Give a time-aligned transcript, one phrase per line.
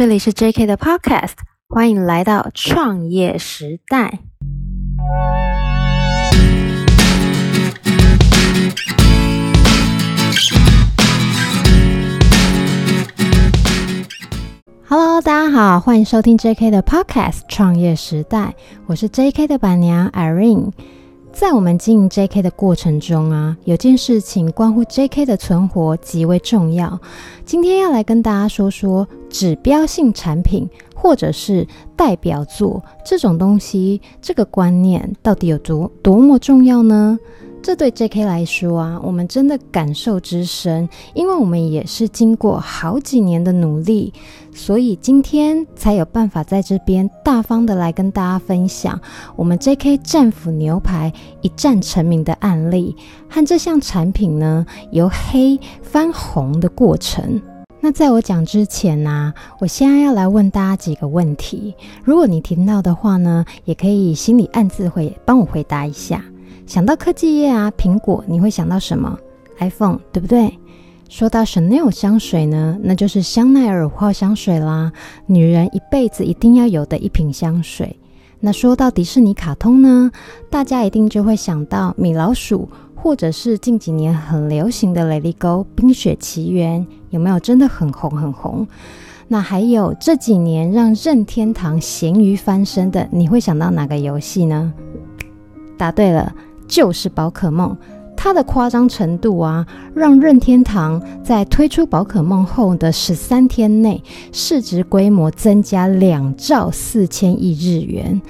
[0.00, 1.32] 这里是 JK 的 Podcast，
[1.68, 4.20] 欢迎来到创业时代。
[14.88, 18.38] Hello，大家好，欢迎收听 JK 的 Podcast《创业时代》，
[18.86, 20.70] 我是 JK 的板娘 Irene。
[21.32, 27.00] 在我们经营 JK 的过程中啊，有件事情关乎 JK 的存活极为重要。
[27.44, 37.18] 今天要来跟大家说说指标性产品或者是代表作这种东西，这个观念到底有多多么重要呢？
[37.62, 44.12] 这对 JK 来说啊，我们真的感受之深，因为我们也是经过好几年的努力，
[44.52, 48.98] 所以今天才有办法在这边大方的来跟大家分享
[49.36, 52.96] 我们 JK 战斧牛排一战成名的案例
[53.28, 57.40] 和这项产品呢由黑翻红的过程。
[57.82, 66.24] 那在我讲之前呢、我现在要来问大家几个问题，如果你听到的话呢，也可以心里暗自会帮我回答一下。
[66.70, 69.18] 想到科技业啊，苹果，你会想到什么
[69.58, 70.56] ？iPhone，对不对？
[71.08, 74.92] 说到 Chanel 香水呢，那就是香奈儿五号香水啦，
[75.26, 77.98] 女人一辈子一定要有的一瓶香水。
[78.38, 80.12] 那说到迪士尼卡通呢，
[80.48, 87.40] 大家一定就会想到米老鼠，或者是近几年很流行的 Let It Go 冰雪奇缘，有没有？
[87.40, 88.64] 真的很红很红。
[89.26, 94.72] 那还有这几年让任天堂咸鱼翻身的，你会想到哪个游戏呢？
[95.76, 96.32] 答对了。
[96.70, 97.76] 就是宝可梦，
[98.16, 108.22] 它的夸张程度啊，让任天堂在推出宝可梦后的十三天内，市值规模增加两兆四千亿日元。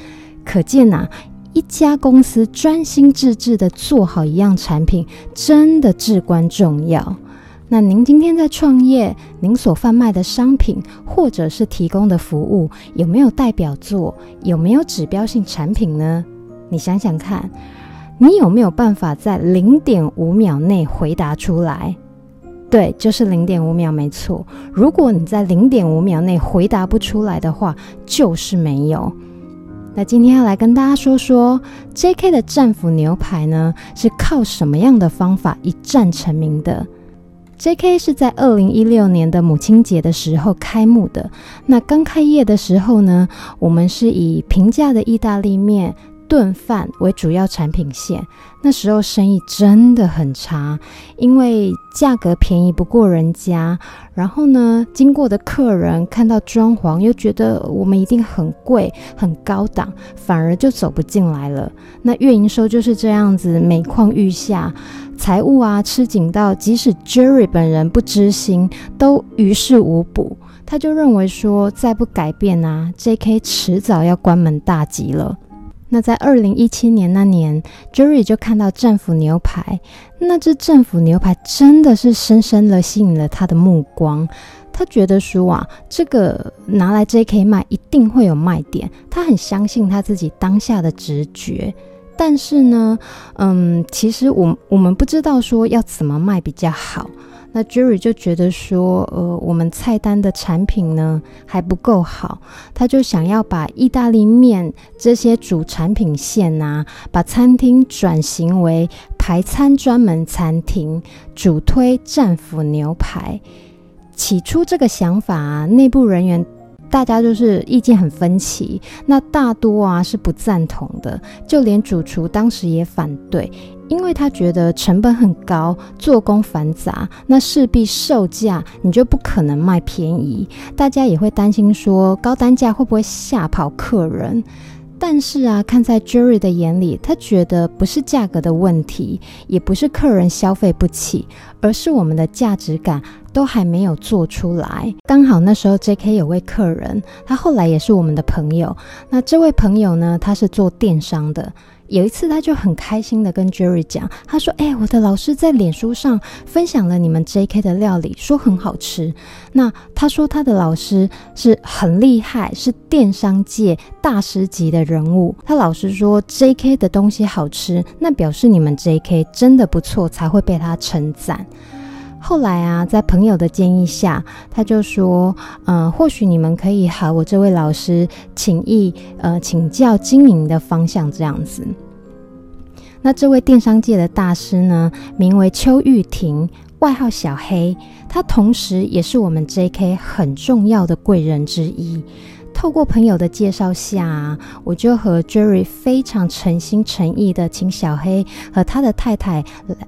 [0.42, 1.06] 可见呐、
[1.52, 7.14] 一家公司专心致志的做好一样产品，真的至关重要。
[7.68, 14.16] 那您今天在创业，您所贩卖的商品或者是提供的服务，有没有代表作？
[14.42, 16.24] 有没有指标性产品呢？
[16.70, 17.50] 你想想看。
[18.22, 21.96] 你有没有办法在零点五秒内回答出来？
[22.68, 24.46] 对，就是零点五秒，没错。
[24.70, 29.10] 如果你在零点五秒内回答不出来的话，就是没有。
[29.94, 31.58] 那今天要来跟大家说说
[31.94, 36.86] ，JK 的战斧牛排呢，是靠什么样的方法一战成名的
[37.58, 41.30] ？JK 是在二零一六年的母亲节的时候开幕的。
[41.64, 43.26] 那刚开业的时候呢，
[43.58, 45.94] 我们是以平价的意大利面。
[46.30, 48.24] 顿饭为主要产品线，
[48.62, 50.78] 那时候生意真的很差，
[51.16, 53.76] 因为价格便宜不过人家。
[54.14, 61.70] 然后呢，经过的客人看到装潢，又觉得我们一定很贵、很高档，反而就走不进来了。
[62.02, 64.72] 那月营收就是这样子每况愈下，
[65.18, 70.38] 财务啊吃紧到，即使 Jerry 本人不知心，都于事无补。
[70.64, 75.36] 他就认为说，再不改变啊，JK 迟早要关门大吉了。
[75.90, 77.62] 那在二零一七年那年
[77.92, 79.80] ，Jerry 就看到战斧牛排，
[80.18, 84.26] 那只战斧牛排真的是深深的吸引了他的目光。
[84.72, 91.74] 他觉得说啊，这个拿来 JK 卖一定会有卖点，他很相信他自己当下的直觉。
[92.16, 92.98] 但是呢，
[93.34, 97.10] 嗯，其实我我们不知道说要怎么卖比较好。
[97.52, 102.40] 那 Jerry 就觉得说，呃，我们菜单的产品呢还不够好，
[102.72, 108.88] 他就想要把意大利面这些主产品线呐，把餐厅转型为
[109.18, 111.02] 排餐专门餐厅，
[111.34, 113.40] 主推战斧牛排。
[114.14, 116.44] 起初这个想法啊，内部人员
[116.90, 123.50] 大家就是意见很分歧，那大多啊是不赞同的，就连主厨当时也反对。
[123.88, 134.44] 因为他觉得成本很高，做工繁杂，那势必售价你就不可能卖便宜，大家也会担心说高单价会不会吓跑客人。
[134.96, 141.26] 但是啊，看在 Jerry 的眼里，他觉得不是价格的问题，也不是客人消费不起，
[141.60, 143.02] 而是我们的价值感
[143.32, 144.94] 都还没有做出来。
[145.04, 148.76] 刚好那时候 JK 有位客人，他后来也是我们的朋友。
[149.08, 151.52] 那这位朋友呢，他是做电商的。
[151.88, 159.12] 有一次，他就很开心的跟 Jerry 讲，他说：“哎、我的老师在脸书上分享了你们 JK 的料理，说很好吃。
[159.50, 165.34] 那他说他的老师是很厉害，是电商界大师级的人物。
[165.44, 171.44] 他老师说 JK 的东西好吃，那表示你们 JK 真的不错，才会被他称赞。
[172.20, 175.34] 后来啊，在朋友的建议下，他就说：
[175.64, 178.06] 嗯、呃，或许你们可以和我这位老师
[178.36, 181.66] 请益，呃，请教经营的方向这样子。
[183.02, 186.48] 那这位电商界的大师呢，名为邱玉婷，
[186.80, 187.74] 外号小黑，
[188.08, 192.02] 他同时也是我们 JK 很重要的贵人之一。
[192.60, 198.22] 透过朋友的介绍下，我就和 Jerry 非常诚心诚意的请小黑
[198.52, 199.42] 和他的太太，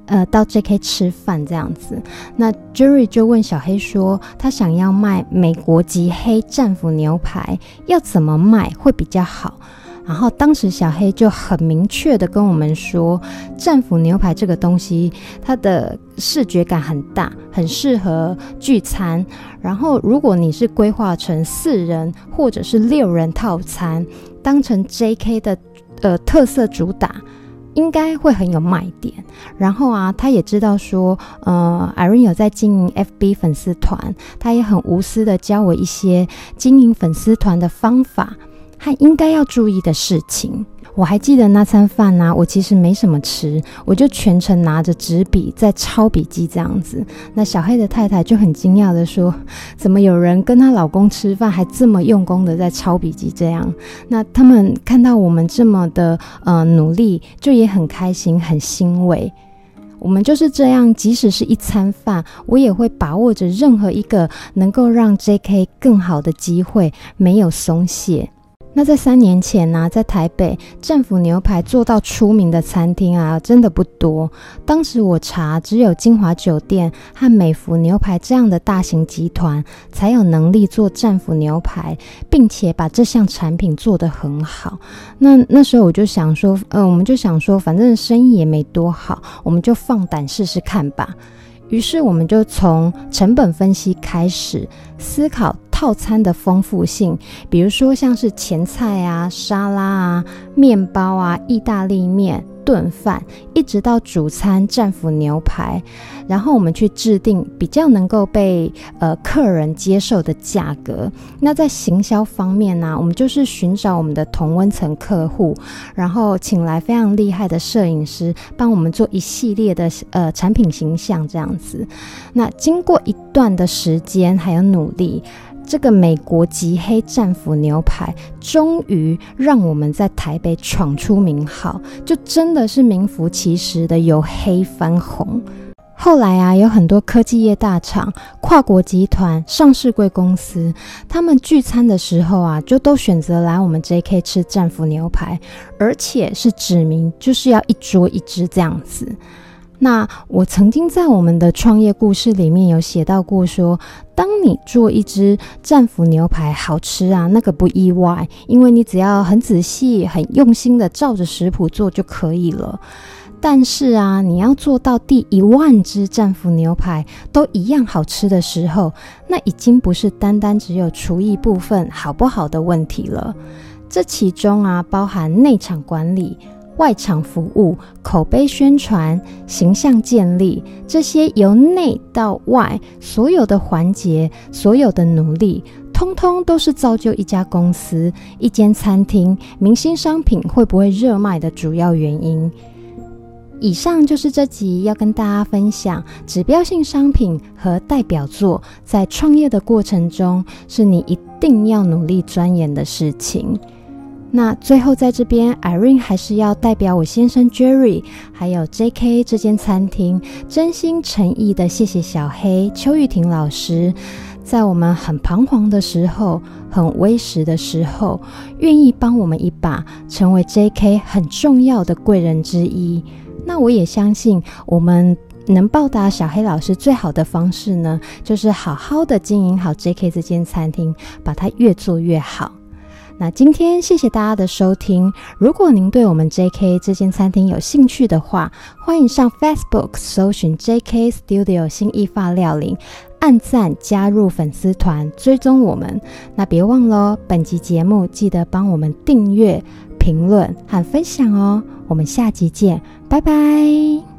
[0.06, 2.00] 呃，到 JK 吃饭这样子。
[2.34, 7.58] 那 Jerry 就问小黑说，他想要卖美国籍黑战斧牛排，
[7.88, 9.60] 要怎么卖会比较好？
[10.04, 13.20] 然后当时小黑就很明确的跟我们说，
[13.56, 19.24] 战斧牛排这个东西，它的视觉感很大，很适合聚餐。
[19.60, 24.04] 然后如果你是规划成四人或者是六人套餐，
[24.42, 25.56] 当成 JK 的
[26.00, 27.14] 呃特色主打，
[27.74, 29.14] 应该会很有卖点。
[29.56, 36.26] 然后啊，他也知道说，呃，Irene 有在经营 FB 粉丝团，他也很无私的教我一些
[36.56, 38.36] 经营粉丝团的方法。
[38.84, 47.06] 还应该要注意的事情，我还记得那餐饭呢、我其实没什么吃，我就全程拿着纸笔在抄笔记这样子。
[47.32, 49.32] 那小黑的太太就很惊讶的说
[49.78, 53.72] ：“怎么有人跟她老公吃饭还这么用功的在抄笔记？”这样，
[54.08, 59.32] 那他们看到我们这么的呃努力，就也很开心，很欣慰。
[60.00, 68.28] 我们就是这样，即使是一餐饭，我也会把握着任何一个能够让 JK 更好的机会，没有松懈。
[68.74, 74.30] 那在三年前呢、在台北战斧牛排做到出名的餐厅啊，真的不多。
[74.64, 81.96] 当时我查，只有金华酒店和美福牛排这样的大型集团才有能力做战斧牛排，
[82.30, 84.78] 并且把这项产品做得很好。
[85.18, 91.14] 那那时候我就想说，呃，我们就想说，反正生意也没多好，我们就放胆试试看吧。
[91.72, 95.56] 于是我们就从成本分析开始思考。
[95.70, 97.18] 套餐的丰富性，
[97.50, 100.24] 比如说像是前菜啊、沙拉啊、
[100.54, 103.22] 面包啊、意大利面、炖饭，
[103.54, 105.82] 一直到主餐战斧牛排，
[106.26, 111.10] 然后我们去制定比较能够被呃客人接受的价格。
[111.40, 115.54] 那在行销方面呢、我们就是寻找我们的同温层客户，
[115.94, 121.86] 然后请来非常厉害的摄影师帮我们做一系列的呃产品形象这样子。
[122.32, 125.22] 那经过一段的时间还有努力。
[125.66, 135.40] 这个美国极黑战斧牛排终于让我们在台北闯出名号，就真的是名副其实的由黑翻红。
[135.94, 140.74] 后来啊，有很多科技业大厂、跨国集团、上市贵公司，
[141.08, 145.38] 他们聚餐的时候啊，就都选择来我们 JK 吃战斧牛排，
[145.78, 149.06] 而且是指明就是要一桌一只这样子。
[149.82, 153.80] 那我曾经在我们的创业故事里面有写到过说，
[154.14, 162.78] 当你做一只战斧牛排好吃啊，那个不意外，因为你只要很仔细、很用心的照着食谱做就可以了。
[163.40, 168.92] 但是啊，你要做到第一万只战斧牛排都一样好吃的时候，
[169.26, 173.34] 那已经不是单单只有厨艺部分好不好的问题了。
[173.88, 176.38] 这其中啊，包含内场管理。
[176.78, 192.50] 外场服务、口碑宣传、形象建立，这些由内到外所有的环节、所有的努力，通通都是造就一家公司、一间餐厅、明星商品会不会热卖的主要原因。
[193.60, 203.56] 以上就是这集要跟大家分享指标性商品和代表作，在创业的过程中，是你一定要努力钻研的事情。
[204.34, 213.92] 那最后在这边，Irene 还是要代表我先生 Jerry，还有 JK 这间餐厅，真心诚意的谢谢小黑邱玉婷老师，
[214.42, 218.18] 在我们很彷徨的时候，很微时的时候，
[218.60, 223.04] 愿意帮我们一把，成为 JK 很重要的贵人之一。
[223.44, 225.14] 那我也相信，我们
[225.48, 232.50] 能报答小黑老师最好的方式呢，就是好好的经营好 JK 这间餐厅，把它越做越好。
[233.22, 235.12] 那今天谢谢大家的收听。
[235.38, 238.50] 如果您对我们 JK 这间餐厅有兴趣的话，
[238.84, 242.76] 欢迎上 Facebook 搜寻 JK Studio 新意发料理，
[243.20, 246.00] 按赞加入粉丝团，追踪我们。
[246.34, 249.62] 那别忘了，本集节目记得帮我们订阅、
[250.00, 251.62] 评论和分享哦。
[251.86, 254.11] 我们下集见，拜拜。